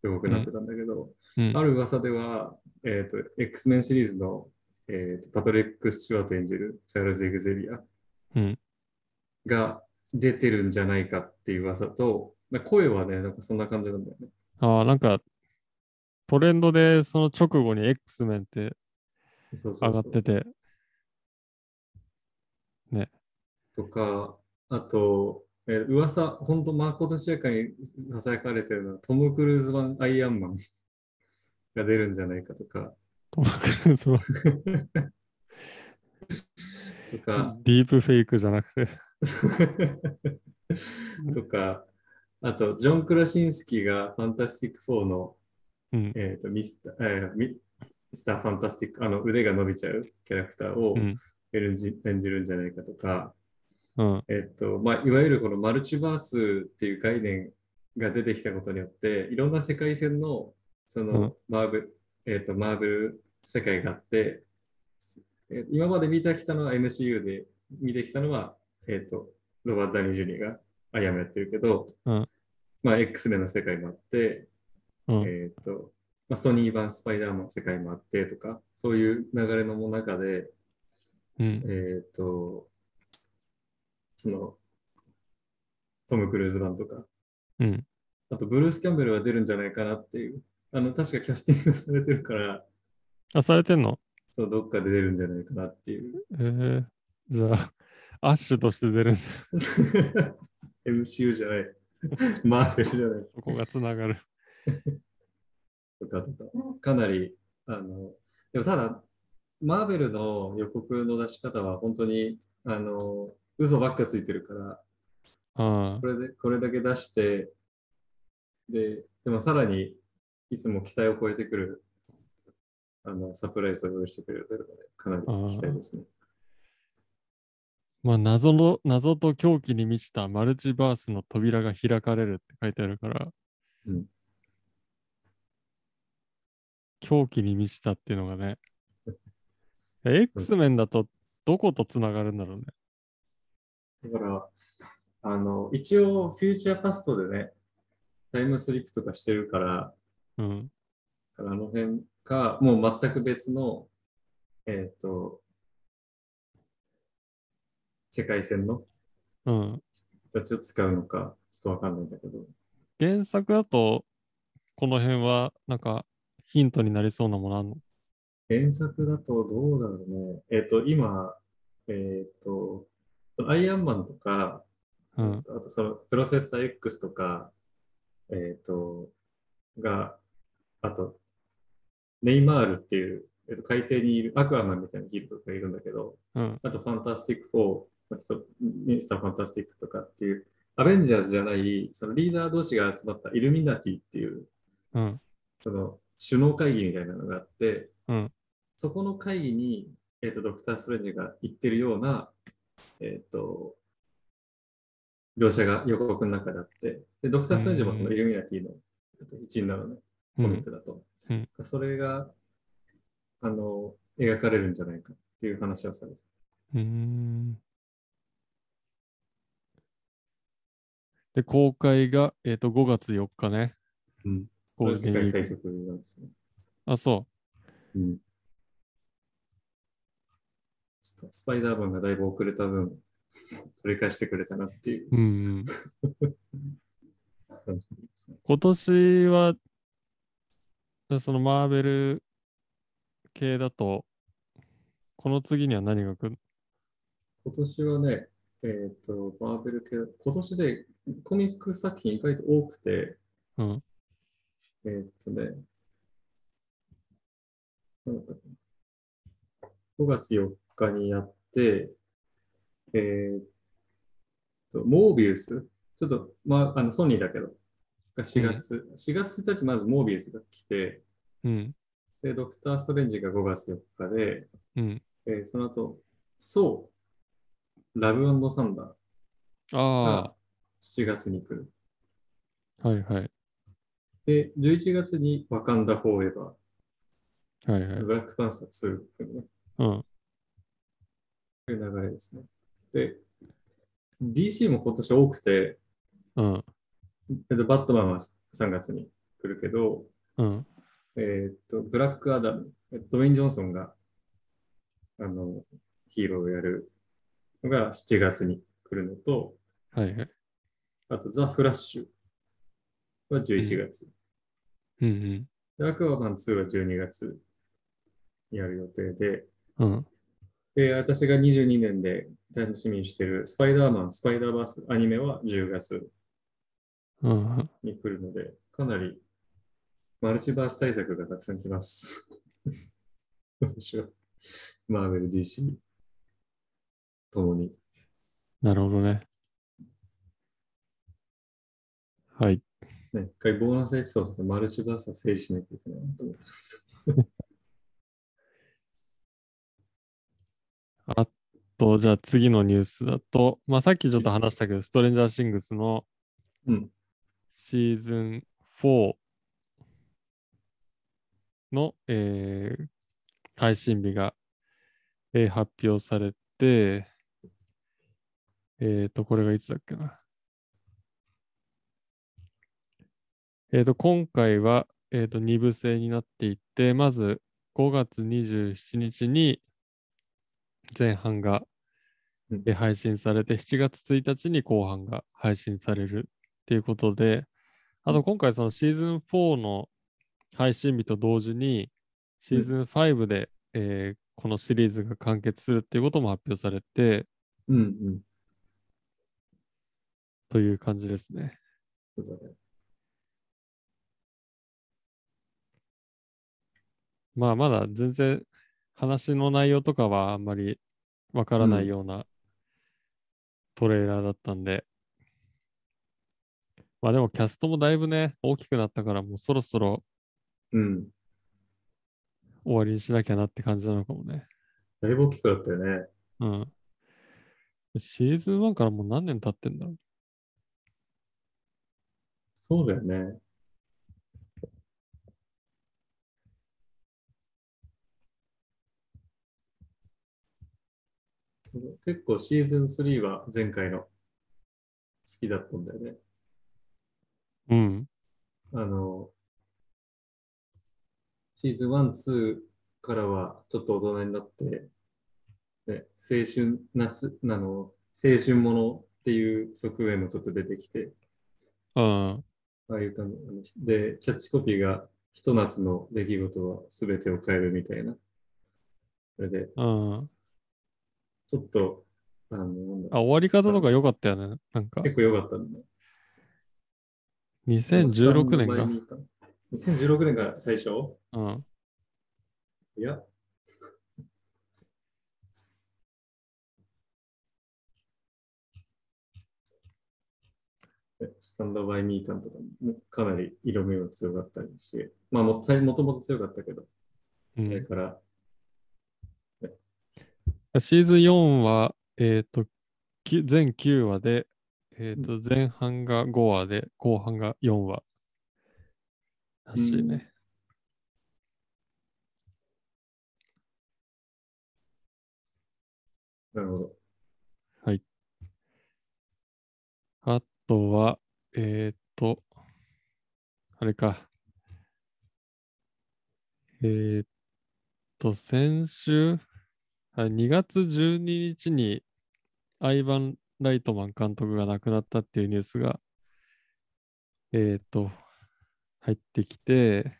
[0.08, 1.56] 予告になってたんだけど、うん。
[1.56, 4.48] ある噂では、えーと、X メンシリーズの、
[4.88, 7.80] えーとパトリック・スチュワート演じるチャールズ・エグゼビア
[8.36, 8.58] うん。
[9.46, 14.28] が出てるんじゃないかっていう噂と、まあ声はね、なんかそんな感じなんだよね。
[14.60, 15.20] ああ、なんか、
[16.26, 18.76] トレンドでその直後に X メンって
[19.52, 19.88] そうそうそう。
[19.90, 20.46] 上がってて、
[23.74, 24.36] とか、
[24.68, 27.70] あと、えー噂、本当まことしやかに
[28.20, 30.56] さやかれてるのは、トム・クルーズ版アイアンマン
[31.74, 32.92] が出るんじゃないかとか、
[33.30, 34.20] トム・クルーズは
[37.10, 38.88] とか、ディープフェイクじゃなくて、
[41.34, 41.86] とか、
[42.42, 45.36] あと、ジョン・クラシンスキーがファンタスティック4の、
[45.92, 46.12] うん。
[46.14, 47.56] えーとミスター、えーミミ
[48.12, 51.16] スター・ファンタスティック、あの腕が伸びちゃうキャラクターをうん。
[51.52, 53.32] 演じ,、演じるんじゃないかとか、
[53.96, 54.24] うん。
[54.28, 57.52] えっと、まあ、いわゆるこのマルチバースっていう概念
[57.96, 60.52] が出てきたことによって、いろんな世界線の、
[60.88, 64.42] そうんの、マーブル、えっと、マーブル世界があって、
[65.50, 67.44] えー今まで見てきたのは MCU で
[67.80, 68.56] 見てきたのは、
[68.88, 69.28] えっと、
[69.64, 70.58] ロバート・ダニー・ジュニアが
[70.92, 72.28] アイアンマンやってるけど、うん
[72.82, 74.46] まあ、X メンの世界もあって、
[75.08, 75.22] うん。
[75.26, 75.90] えっと、
[76.28, 80.50] まあ、ソニー版スパイダーマンの世界もあってとか、そういう流れの中で、
[81.38, 81.62] うん。
[81.66, 82.68] えっ、と、
[84.24, 84.56] その、
[86.08, 87.04] トム・クルーズ版とか、
[87.60, 87.86] うん。
[88.30, 90.40] あとブルース・キャンベルが出るんじゃないかなっていう、
[90.72, 92.64] あの、確かキャスティングされてるから、
[93.34, 93.98] あ、されてんの？
[94.30, 96.24] そう、どっかで出るんじゃないかなっていう。
[96.38, 96.84] えー、
[97.28, 97.72] じゃあ、
[98.22, 100.34] アッシュとして出るんじゃ
[100.90, 101.76] MCU じゃない。
[102.44, 103.26] マーベルじゃない。
[103.34, 104.16] そこがつながる。
[106.00, 106.44] とかとか、
[106.80, 108.14] かなり、あの、
[108.54, 109.04] でもただ、
[109.60, 114.80] マーベルの予告の出し方は本当に、あの、嘘ばっかついてるから、
[115.56, 117.52] あこれで、これだけ出して、
[118.68, 119.94] で、でもさらに
[120.50, 121.84] いつも期待を超えてくる、
[123.04, 126.02] あの、サプライズを用意してくれるので、かなり期待ですね。
[128.02, 133.28] まあ、謎の、謎と狂気に満ちたマルチバースの扉が開かれるって書いてあるから、
[133.86, 134.04] うん
[137.00, 138.56] 狂気に満ちたっていうのがね、
[140.04, 141.06] X メンだと
[141.44, 142.64] どことつながるんだろうね。
[144.04, 144.48] だから、
[145.22, 147.52] あの、一応、フューチャーパストでね、
[148.32, 149.94] タイムスリップとかしてるから、
[150.38, 150.70] うん。
[151.36, 153.86] からあの辺か、もう全く別の、
[154.66, 155.40] えっ、と、
[158.10, 158.82] 世界線の
[159.46, 159.82] うん。
[160.30, 162.46] 人たちを使うのか、ちょっとわかんないんだけど、
[163.00, 164.04] 原作だと、
[164.76, 166.04] この辺はなんか
[166.46, 167.76] ヒントになりそうなものあんの？
[168.48, 170.42] 原作だとどうだろうね。
[170.50, 171.34] えっ、と、今、
[171.88, 172.86] えっ、と、
[173.48, 174.62] アイアンマンとか、
[175.16, 175.44] うん。
[175.48, 177.50] あとそのプロフェッサー X とか、
[178.30, 179.08] えっ、と、
[179.78, 180.16] が、
[180.82, 181.16] あと、
[182.22, 186.60] ネイマールっていう、えーと海底にいるアクアマンみたいなヒーローがいるんだけど、うん。
[186.62, 194.44] あとファンタスティック4、あとミスターファンタスティックとかっていう、アベンジャーズじゃない、そのリーダー同士が集まったイルミナティっていう、
[194.94, 195.20] うん。
[195.62, 198.32] その首脳会議みたいなのがあって、うん
[198.76, 199.88] そこの会議に、
[200.20, 202.28] えーと、ドクター・ストレンジが言ってるような、
[203.00, 203.74] えっ、ー、と、
[205.38, 208.70] 描写が予告の中であって、でドクター・ストレンジもそのイルミナティの
[209.42, 209.96] 一員なのね、
[210.36, 211.02] コミックだと。
[211.30, 212.28] うんうん、それが、
[213.40, 216.20] あの、描かれるんじゃないかっていう話をされて
[216.74, 217.58] うん
[221.34, 223.74] で、公開が、えーと、5月4日ね。
[224.24, 224.46] うん。
[224.76, 226.28] これ世界最速なんですね。
[226.86, 227.26] あ、そ
[227.94, 228.00] う。
[228.00, 228.18] うん。
[231.04, 232.98] スパイダーマンがだいぶ遅れた分、
[233.82, 235.08] 取り返してくれたなっていう。
[235.12, 235.64] うん、
[238.42, 239.54] 今年は、
[241.20, 242.22] そのマーベル
[243.34, 244.06] 系だと、
[245.16, 246.38] この次には何が来る？
[247.44, 248.28] 今年はね、
[248.62, 250.86] えっ、ー、と、マーベル系、今年で
[251.22, 253.18] コミック作品意外と多くて、
[253.58, 253.82] うん、
[254.86, 255.50] えっ、とね、
[259.98, 261.90] 5月4日にやって、
[262.92, 263.40] えー、
[264.74, 267.48] と、モービウス、ちょっと、まあ、あのソニーだけど、
[268.16, 271.02] が4月、うん、4月1日まずモービウスが来て、
[271.44, 271.74] うん、
[272.22, 275.98] で、ドクター・ストレンジが5月4日で、うんえー、その後、
[276.38, 280.34] ソー、ラブサンダーが
[280.82, 281.70] 7月に来る。
[282.82, 283.30] はいはい。
[284.26, 287.72] で、11月にワカンダ・フォーエバー。
[287.72, 288.02] はいはい。
[288.02, 289.44] ブラックパンサー2来るね。
[289.78, 290.04] うん。
[291.66, 292.42] という流れですね。
[292.92, 293.16] で、
[294.22, 295.78] DC も今年多くて、
[296.36, 296.64] うん。
[297.66, 299.08] バットマンは3月に
[299.40, 300.04] 来るけど、
[300.36, 300.66] うん。
[301.16, 302.70] えっと、ブラックアダム、
[303.10, 303.94] ドウェイン・ジョンソンが、
[305.18, 305.64] あの、
[306.08, 306.90] ヒーローをやる
[307.62, 309.54] のが7月に来るのと、
[309.92, 310.30] はいはい。
[311.08, 312.06] あと、ザ・フラッシュ
[313.34, 314.08] は11月。
[315.00, 315.48] うん、うん、
[315.78, 317.38] で、アクアマン2は12月
[318.50, 319.44] にやる予定で、
[319.78, 320.06] うん。
[320.74, 326.06] で、私が22年で楽しみにしているスパイダーマン、スパイダーバースアニメは10月
[327.82, 329.16] に来るので、かなり
[330.20, 332.26] マルチバース対策がたくさん来ます。
[333.60, 334.06] 私は、
[334.88, 335.70] マーベル、DC
[337.30, 337.70] ともに。
[338.62, 339.28] なるほどね。
[342.36, 342.62] はい。
[343.12, 346.86] ね、一回ボーナスエピソードでマルチバースは整理しなきゃいけないと思ってます。
[351.06, 351.26] あ
[351.76, 356.04] と、じゃあ次のニュースだと、まあ、さっきちょっと話したけど、ストレンジャーシングスの
[357.52, 358.44] シーズン
[358.82, 359.14] 4
[361.72, 362.86] の、えー、
[363.56, 364.34] 配信日が、
[365.34, 367.06] えー、発表されて、
[368.80, 370.20] えっ、ー、と、これがいつだっけな。
[373.72, 377.42] えっ、ー、と、今回は、えっ、と、2部制になっていて、まず
[377.74, 379.60] 5月27日に
[380.98, 381.62] 前半が、
[382.66, 387.44] え配信されて、7月1日に後半が配信されるっていうことで、
[388.04, 389.88] あと今回そのシーズン4の
[390.56, 391.90] 配信日と同時に、
[392.40, 397.26] シーズン5で、うん、えー、このシリーズが完結するっていうことも発表されて、
[397.68, 398.20] うんうん、
[400.50, 401.58] という感じですね。
[407.34, 408.42] まあ、まだ全然
[408.94, 410.80] 話の内容とかはあんまり
[411.32, 412.26] わからないような
[413.74, 414.84] トレーラーだったんで、
[417.02, 420.02] まあでもキャストもだいぶね、大きくなったからもうそろそろ
[420.72, 421.06] うん。
[422.64, 424.46] 終わりにしなきゃなって感じなのかもね。
[425.02, 426.08] だいぶ大きくなったよね。
[426.40, 426.72] うん。
[427.98, 429.96] シーズン1からもう何年経ってんだろう
[432.54, 433.38] そうだよね。
[442.04, 444.06] 結構シーズン3は前回の好
[445.38, 446.16] きだったんだよね。
[447.70, 448.08] うん。
[448.72, 449.30] あの、
[451.56, 452.56] シーズン1、2
[453.00, 454.88] からはちょっと大人になって、
[455.86, 457.92] ね、青春、夏、あの、青
[458.38, 461.12] 春ものっていう側面もちょっと出てきて、
[461.94, 462.38] あ
[462.90, 463.32] ああいう感
[463.62, 463.72] じ。
[463.76, 468.14] で、キャッチコピーが、ひと夏の出来事は全てを変えるみたいな。
[469.36, 470.22] それで、あ
[471.46, 472.04] ちょっと、
[472.50, 474.56] あの、あ、終わり方とか良かったよね。
[474.72, 475.02] なんか。
[475.02, 475.64] 結構良かったね。
[477.68, 478.88] 2016年が。
[479.72, 480.90] 2016年が最初？
[481.32, 481.64] うん。
[482.96, 483.22] いや。
[491.40, 495.62] スタンドバイミー感とかもかなり色味が強かったりし、まあもも
[495.94, 496.84] ともと強かったけど、
[497.56, 498.18] うん、それから、
[500.80, 502.64] シーズン4は、えっ、と、
[503.22, 504.46] き全9話で、
[504.98, 508.02] えっ、と、前半が5話で、後半が4話。
[509.64, 510.30] らしいね。
[516.54, 516.96] なるほど。
[517.82, 518.02] はい。
[520.22, 521.18] あとは、
[521.56, 522.42] えっ、と、
[523.78, 524.28] あれか。
[526.82, 527.26] えっ、
[528.18, 529.38] と、先週、あ
[530.16, 532.02] 2月12日に
[532.78, 535.98] アイバン・ライトマン監督が亡くなったっていうニュースが、
[537.52, 538.10] えっ、と、
[539.00, 540.18] 入ってきて、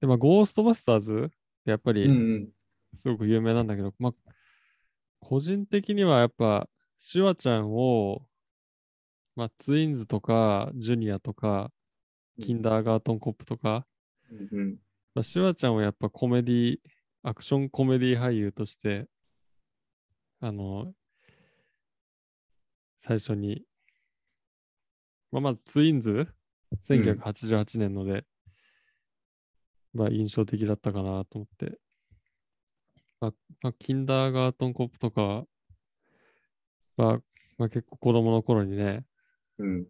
[0.00, 1.30] で、まあ、ゴーストバスターズ、
[1.64, 2.52] やっぱうんうりん。
[2.96, 4.12] すごく有名なんだけど、まあ、
[5.20, 6.68] 個人的にはやっぱ、
[6.98, 8.26] シュワちゃんを、
[9.34, 11.72] まあ、ツインズとか、ジュニアとか、
[12.40, 13.86] キンダーガートンコップとか、
[14.30, 14.76] うんうん。
[15.14, 16.76] まあ、シュワちゃんをやっぱコメディ、
[17.26, 19.06] アクションコメディ俳優として、
[20.40, 20.92] あの、
[23.00, 23.62] 最初に、
[25.32, 26.28] まあ、まずツインズ、
[26.86, 28.26] 1988年ので、
[29.94, 31.78] まあ印象的だったかなと思って。
[33.20, 33.32] まあ、
[33.62, 35.44] まあ、キンダーガートンコップとかは、
[36.98, 37.18] まあ、
[37.56, 39.06] まあ、結構子供の頃にね、
[39.58, 39.86] うん。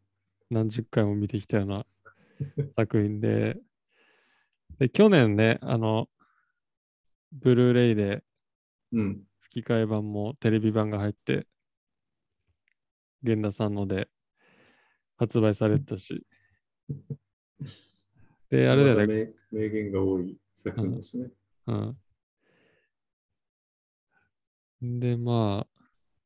[0.50, 1.84] 何十回も見てきたような
[2.76, 3.56] 作品で、
[4.78, 6.08] で、去年ね、あの、
[7.34, 8.22] ブルーレイで
[8.92, 9.22] うん。
[9.40, 11.46] 吹き替え版もテレビ版が入って、
[13.22, 14.08] 源田さんので
[15.16, 16.26] 発売されてたし。
[18.50, 19.32] で、あれだよね、ね。
[19.50, 21.28] 名言が多い作品ですね。
[21.66, 21.72] う
[24.86, 25.00] ん。
[25.00, 25.80] で、まあ、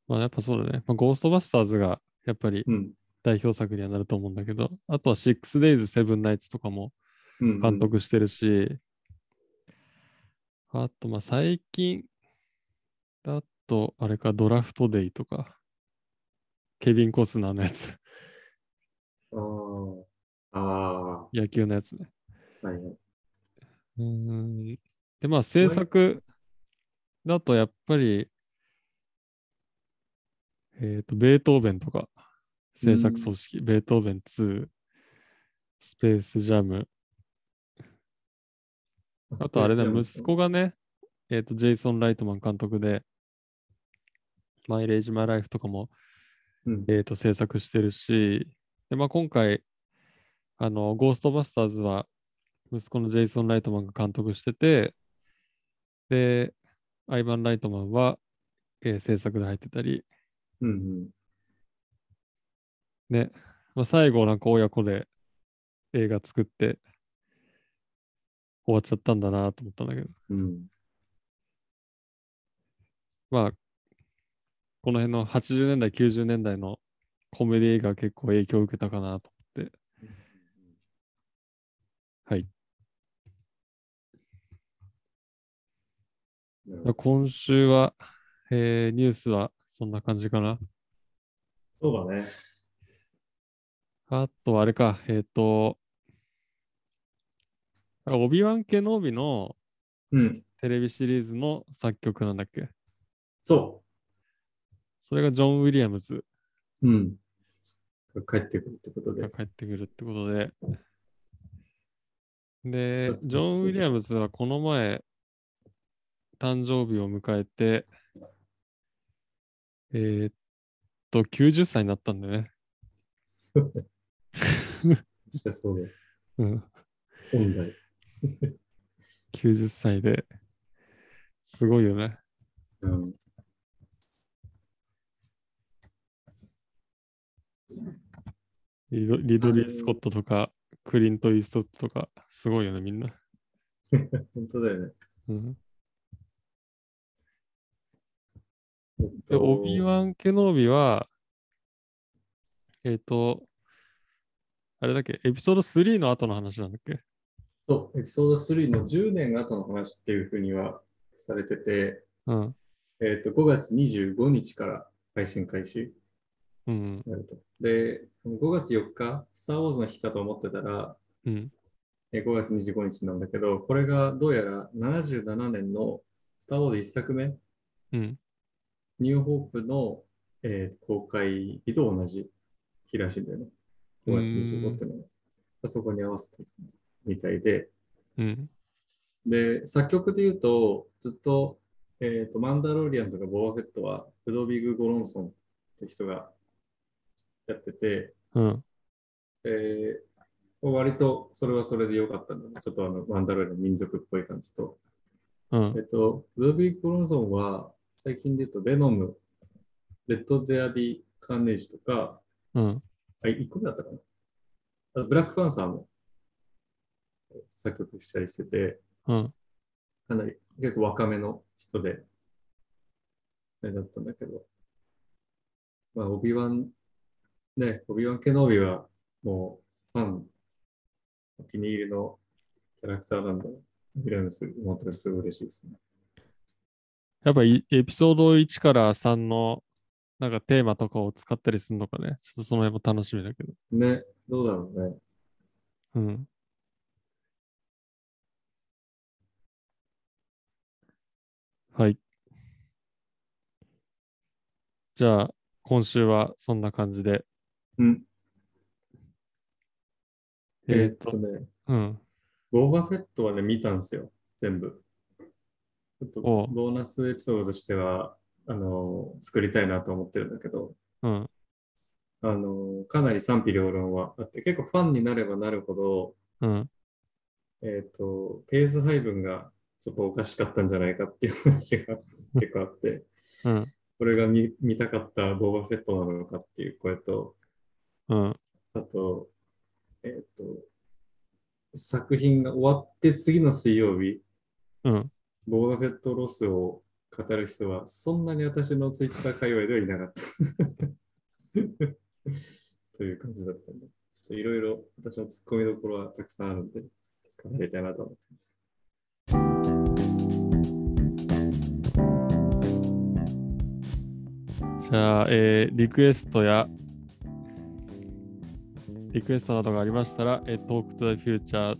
[0.08, 0.82] まあやっぱそうだね。
[0.86, 2.90] まあ、ゴーストバスターズがやっぱりうん。
[3.22, 6.92] 代表作にはなると思うんだけど、あとは 6days, 7 nights とかも
[7.40, 7.78] うんうん監。
[7.78, 8.78] 督してるし、
[10.70, 12.04] あと、まあ最近
[13.22, 15.56] だと、あれか、ドラフトデイとか、
[16.78, 17.98] ケビン・コスナーのやつ、
[20.52, 21.28] ああ。
[21.32, 22.08] 野球のやつね。
[22.62, 22.84] はいはい。
[22.92, 24.78] うーん。
[25.20, 26.22] で、まあ制作
[27.24, 28.28] だとやっぱり、
[30.80, 32.08] えっ、と、ベートーベンとか、
[32.76, 34.68] 制作組織、ベートーベン2、
[35.80, 36.88] スペースジャム、
[39.38, 40.74] あとあれだ、息子がね、
[41.30, 43.02] えっ、と、ジェイソン・ライトマン監督で、
[44.66, 45.90] マイレージ・マイ・ライフとかも、
[46.64, 46.84] うん。
[46.88, 48.48] えっ、と、制作してるし、
[48.88, 49.62] で、まあ今回、
[50.56, 52.06] あの、ゴーストバスターズは、
[52.72, 54.94] 息子のジェイソン・ライトマンが監督してて、
[56.08, 56.54] で、
[57.06, 58.18] アイバン・ライトマンは、
[58.82, 60.04] えー制作で入ってたり、
[60.60, 61.08] うんうん。
[63.10, 63.30] ね、
[63.74, 65.06] まあ、最後なんか親子で
[65.92, 66.78] 映画作って
[68.68, 70.68] 終わっちゃったんだなと思ったんだけど、うん。
[73.30, 73.52] まあ、
[74.82, 76.80] この辺の80年代、90年代の
[77.30, 79.72] コメディ映画が結構影響を受けたかなと思って、
[82.26, 82.46] はい。
[86.96, 87.94] 今週は、
[88.50, 90.58] えーニュースはそんな感じかな。
[91.80, 92.26] そうだね。
[94.08, 95.78] あとはあれか、えっ、と、
[98.16, 99.56] オビワン・ケノービの
[100.10, 100.42] うん。
[100.60, 102.68] テレビシリーズの作曲なんだっけ？
[103.42, 103.84] そ
[105.04, 106.24] それがジョン・ウィリアムズ
[106.82, 106.88] う。
[106.88, 107.16] うん。
[108.28, 109.30] 帰ってくるってことでが。
[109.30, 110.52] 帰ってくるってことで。
[112.64, 115.04] でジョン・ウィリアムズはこの前、
[116.38, 117.86] 誕生日を迎えて、
[119.92, 120.32] えーっ
[121.10, 122.52] と、90歳になったんだよね。
[123.54, 125.88] 確かそうだ。
[126.38, 126.64] うん、
[127.32, 127.74] 本来。
[129.32, 130.26] 90歳で。
[131.44, 132.18] すごいよね。
[132.82, 133.14] うん。
[138.90, 140.50] リドリドリー・スコットとか、
[140.84, 143.08] クリント・イーストとか、すごいよね、みんな。
[144.34, 144.92] 本当だよね。
[145.28, 145.54] うん、
[148.98, 151.08] で、とオビワン・ケノービは、
[152.84, 153.46] えっ、と、
[154.80, 157.00] あれだっけ、エピソード3の後の話なんだっけ？
[157.68, 160.80] そう、エピソード3の10年後の話っていうふうには
[161.18, 162.56] されてて、うん。
[163.00, 165.92] えっと、5月25日から配信開始
[166.66, 167.02] うん。
[167.06, 167.36] になると。
[167.60, 170.96] で、その5月4日、スター・ウォーズの日かと思ってたら、
[171.26, 171.52] うん。
[172.12, 176.00] えー5月25日なんだけど、これがどうやら77年の
[176.38, 177.36] スター・ウォーズ1作目、
[177.92, 178.18] うん。
[178.98, 180.02] ニューホープの、
[180.42, 182.30] えー公開日と同じ
[182.86, 183.46] 日らしいんだよね。
[184.06, 184.92] 5月25っての
[185.62, 185.68] は。
[185.68, 186.36] そこに合わせて
[187.08, 187.68] みたいで、
[188.18, 188.50] うん。
[189.26, 191.58] で、作曲で言うと、ずっと
[192.00, 195.32] えっ、と、マンダローリアンとかボーフェットは、ルドビグ・ゴロンソンっ
[195.80, 196.30] て人が
[197.48, 198.64] やってて、うん。
[199.44, 200.08] えー
[200.60, 202.56] 割とそれはそれで良かったんだね。
[202.60, 204.76] ちょっとあの、マンダローリアンの民族っぽい感じと。
[205.52, 205.82] うんえ。
[205.82, 209.16] っと、ルドビグ・ゴロンソンは、最近で言うと、ベノム、
[210.08, 212.20] レッド・ゼア・ビー・カーネージとか、
[212.54, 212.82] うん。
[213.22, 213.90] あ、1個目だったか
[214.94, 215.04] な。
[215.04, 215.97] ブラック・パンサーもえー
[217.56, 219.34] 作曲したりしてて、うん。
[220.08, 222.02] かなり結構若めの人で、
[223.62, 224.42] あれだったんだけど、
[225.94, 226.68] まあ、オビワン、
[227.56, 228.86] ね、オビワン・ケノービは
[229.22, 229.60] も
[229.94, 230.26] うファン、
[231.38, 232.18] お気に入りの
[232.80, 233.48] キャラクターなんで、
[233.96, 235.72] 見れるのすごい思ってすごい嬉しいですね。
[237.24, 239.62] やっぱいエピソード1から3の
[240.18, 242.18] なんかテーマとかを使ったりするのかね。
[242.20, 243.52] ちょっとその辺も楽しみだけど。
[243.72, 244.96] ね、どうだろうね。
[245.94, 246.28] うん。
[251.78, 251.96] はい。
[254.96, 255.30] じゃあ、
[255.62, 257.24] 今週はそんな感じで。
[257.78, 258.02] うん。
[260.66, 262.00] えーっと、ね、うん。
[262.50, 264.82] ボーバフェットはね、見たんですよ、全部。
[265.20, 268.16] ちょっとボーナスエピソードとしては、
[268.48, 271.30] あの作りたいなと思ってるんだけど、うん。
[272.22, 276.70] あのかなり賛否両論はあって、結構ファンになればなるほど、うん。
[277.62, 279.52] えっ、と、ペース配分が
[279.88, 281.98] ちょっとおかしかったんじゃないかっていう話が
[282.38, 283.06] 結構あって、
[283.46, 283.64] うん。
[283.98, 287.34] これが見見たかったボーバフェットなのかっていう声と、
[288.08, 288.36] うん。
[288.74, 289.30] あと、
[290.02, 290.44] えっ、と、
[291.74, 294.22] 作品が終わって次の水曜日、
[294.84, 295.10] うん。
[295.46, 300.22] ボーバフェットロスを語る人は、そんなに私のツイッター界隈ではいなかった。
[302.98, 303.92] という感じだったんで、ちょ
[304.24, 306.88] っといろいろ私のツッコミどころはたくさんあるんで、語
[307.62, 308.57] りたいなと思ってます。
[314.90, 316.66] じゃあ、えーリクエストや、
[319.12, 321.76] リクエストなどがありましたら、えー、Talk to the Future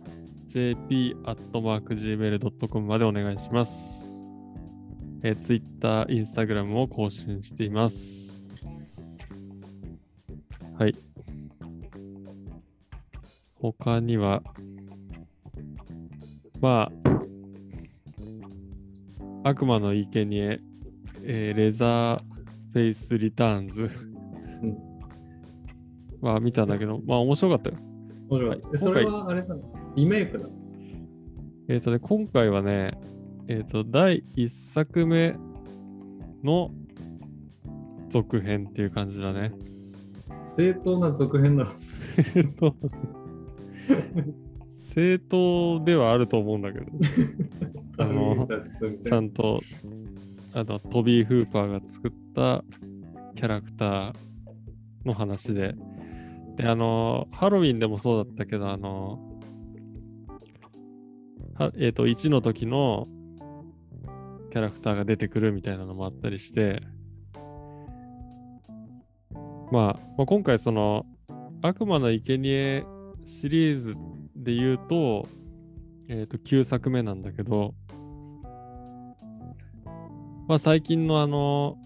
[0.49, 4.27] jp.gmail.com までお願いします。
[5.23, 8.51] えー、Twitter、Instagram も更新しています。
[10.77, 10.95] はい。
[13.55, 14.43] 他には、
[16.61, 16.91] ま
[19.43, 20.59] あ、悪魔の生贄、
[21.23, 22.28] えーレザー
[22.73, 23.89] フェイスリターンズ
[24.63, 24.77] うん。
[26.21, 27.77] は見たんだけど、まあ面白かったよ。
[28.29, 28.61] 面白いはい。
[28.73, 29.61] えそれはあれなの
[29.95, 30.49] リメイクなの
[31.67, 32.97] えっ、とね、今回はね、
[33.47, 35.35] えっ、と、第1作目
[36.43, 36.71] の
[38.09, 39.53] 続編っていう感じだね。
[40.43, 41.71] 正当な続編なの
[42.35, 42.75] えっと
[44.93, 46.85] 正当ではあると思うんだけど、
[47.99, 48.47] あの
[49.03, 49.59] ちゃんと
[50.53, 52.63] あのトビー・フーパーが作った
[53.35, 54.13] キャラクター
[55.03, 55.75] の話で、
[56.55, 59.19] で、あの、ハロウィンでもそうだったけど、あの、
[61.55, 63.09] はえっ、と、1の時の
[64.51, 66.81] キャラクターが出てくるみたいなのもあったりして、
[69.71, 71.05] まあ、まあ、今回その
[71.61, 72.85] 悪魔の生贄
[73.25, 73.93] シリーズ
[74.35, 75.27] で言うと、
[76.07, 77.73] えっ、と、9作目なんだけど、
[80.47, 81.77] まあ最近のあの、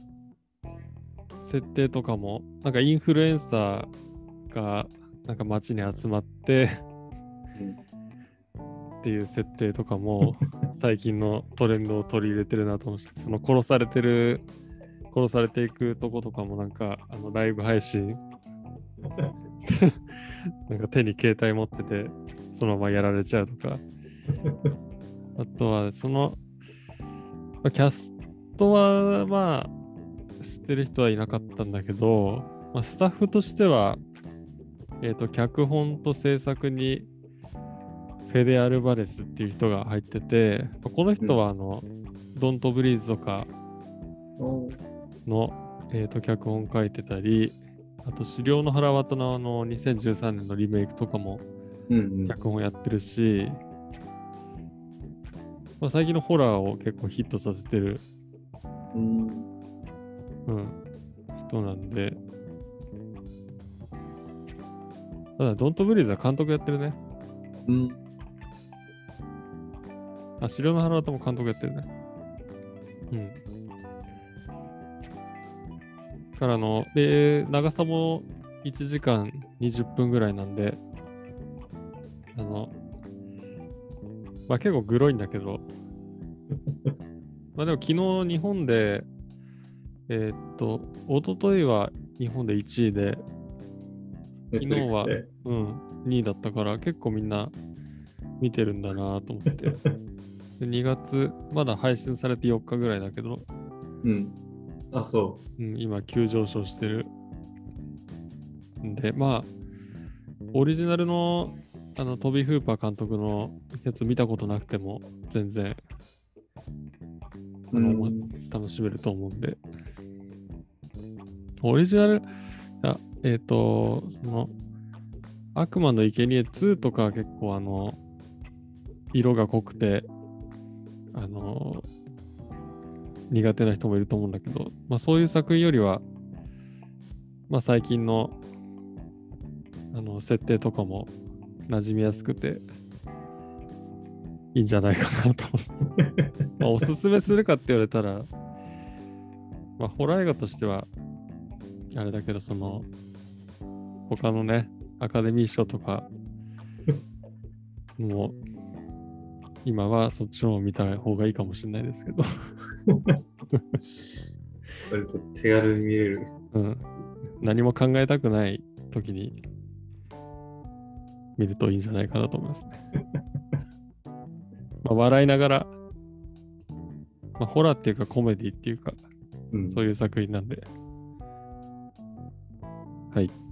[1.54, 4.88] 設定とかも、なんかインフルエンサーが
[5.28, 6.64] なんか街に集まって、
[9.00, 10.36] っていう設定とかも
[10.82, 14.42] 最近のトレンドを取り入れてるなと思うし、その殺されてる、
[15.14, 18.18] 殺されていくとことかもなんかあのライブ配信
[20.70, 22.10] なんか手に携帯持ってて
[22.54, 23.78] そのままやられちゃうとか。
[25.38, 26.38] あとはその
[27.56, 28.12] まあキャス
[28.58, 29.83] トはまあ
[30.44, 33.98] 知ってる人はいなかったんだけど、まあ、スタッフとしては
[35.02, 37.04] えっ、と脚本と制作に
[38.30, 41.84] フェデ・アルバレスっていう人が入っててまあこの人はあの、
[42.36, 43.46] ドント・ブリーズとか
[44.40, 44.70] お
[45.28, 47.54] の、えー、と脚本書いてたり、
[48.06, 51.40] あと、資料の腹渡のあの2013年のリメイクとかも
[51.90, 52.28] うんうん。
[52.28, 53.48] 脚本やってるし、
[55.80, 58.00] まあ、最近のホラーを結構ヒットさせてる、
[60.48, 60.68] うんうん、
[61.48, 62.16] 人なんで、
[65.38, 66.94] ただ、ドントブリーズは監督やってるね。
[67.68, 67.96] うん。
[70.42, 71.84] あ、資料の腹渡も監督やってるね。
[73.12, 73.32] うん。
[76.38, 78.24] からの、で、長さも
[78.66, 79.32] 1時間
[79.62, 80.78] 20分ぐらいなんで、
[82.38, 82.70] あの、
[84.48, 85.60] まあ結構グロいんだけど、
[87.56, 89.04] まあでも昨日日本で、
[90.10, 93.18] えーっと、一昨日は日本で1位で、
[94.52, 95.06] 昨日は
[95.46, 95.68] うん、
[96.06, 97.50] 2位だったから結構みんな
[98.40, 99.72] 見てるんだなと思って。
[100.60, 103.44] で2月、まだ配信されて4日ぐらいだけど、
[104.04, 104.34] うん。
[104.92, 107.06] あ、そうん、今急上昇してる。
[108.86, 109.44] んで、まあ、
[110.54, 111.56] オリジナルの
[111.96, 113.52] あのトビー・フーパー監督の
[113.84, 115.00] やつ見たことなくても
[115.30, 115.76] 全然
[117.72, 117.78] う。
[117.78, 119.53] あのうん楽しめると思うんで。
[121.64, 122.22] オリジナル、
[122.84, 124.50] あえっ、と、その、
[125.56, 127.98] 悪魔の生贄2とかは結構あの、
[129.14, 130.04] 色が濃くて、
[131.14, 131.84] あの、
[133.32, 136.02] 苦手な人もいると思うんだけど、まあそういう作品よりは、
[137.50, 138.32] まあ最近の、
[139.96, 141.08] あの、設定とかも
[141.70, 142.62] 馴染みやすくて、
[144.56, 145.48] いいんじゃないかなと。
[146.60, 148.26] まあ、おすすめするかって言われたら、
[149.80, 150.88] まあ、ホラー映画としては、
[151.96, 152.84] あれだけど、その、
[154.10, 154.70] 他のね、
[155.00, 156.10] アカデミー賞とか、
[157.98, 158.34] もう、
[159.66, 162.24] 今はそっちの方を見た方がいいかもしれないですけど、
[164.92, 166.28] 割と手軽に見れる。
[166.54, 166.78] うん、
[167.42, 169.44] 何も考えたくない時に
[171.38, 172.72] 見るといいんじゃないかなと思いますね。
[174.84, 175.68] まあ、笑いながら、
[177.34, 178.94] まあ、ホラーっていうかコメディっていうか、
[179.52, 179.70] うん。
[179.72, 180.62] そういう作品なんで、
[183.14, 183.43] はい。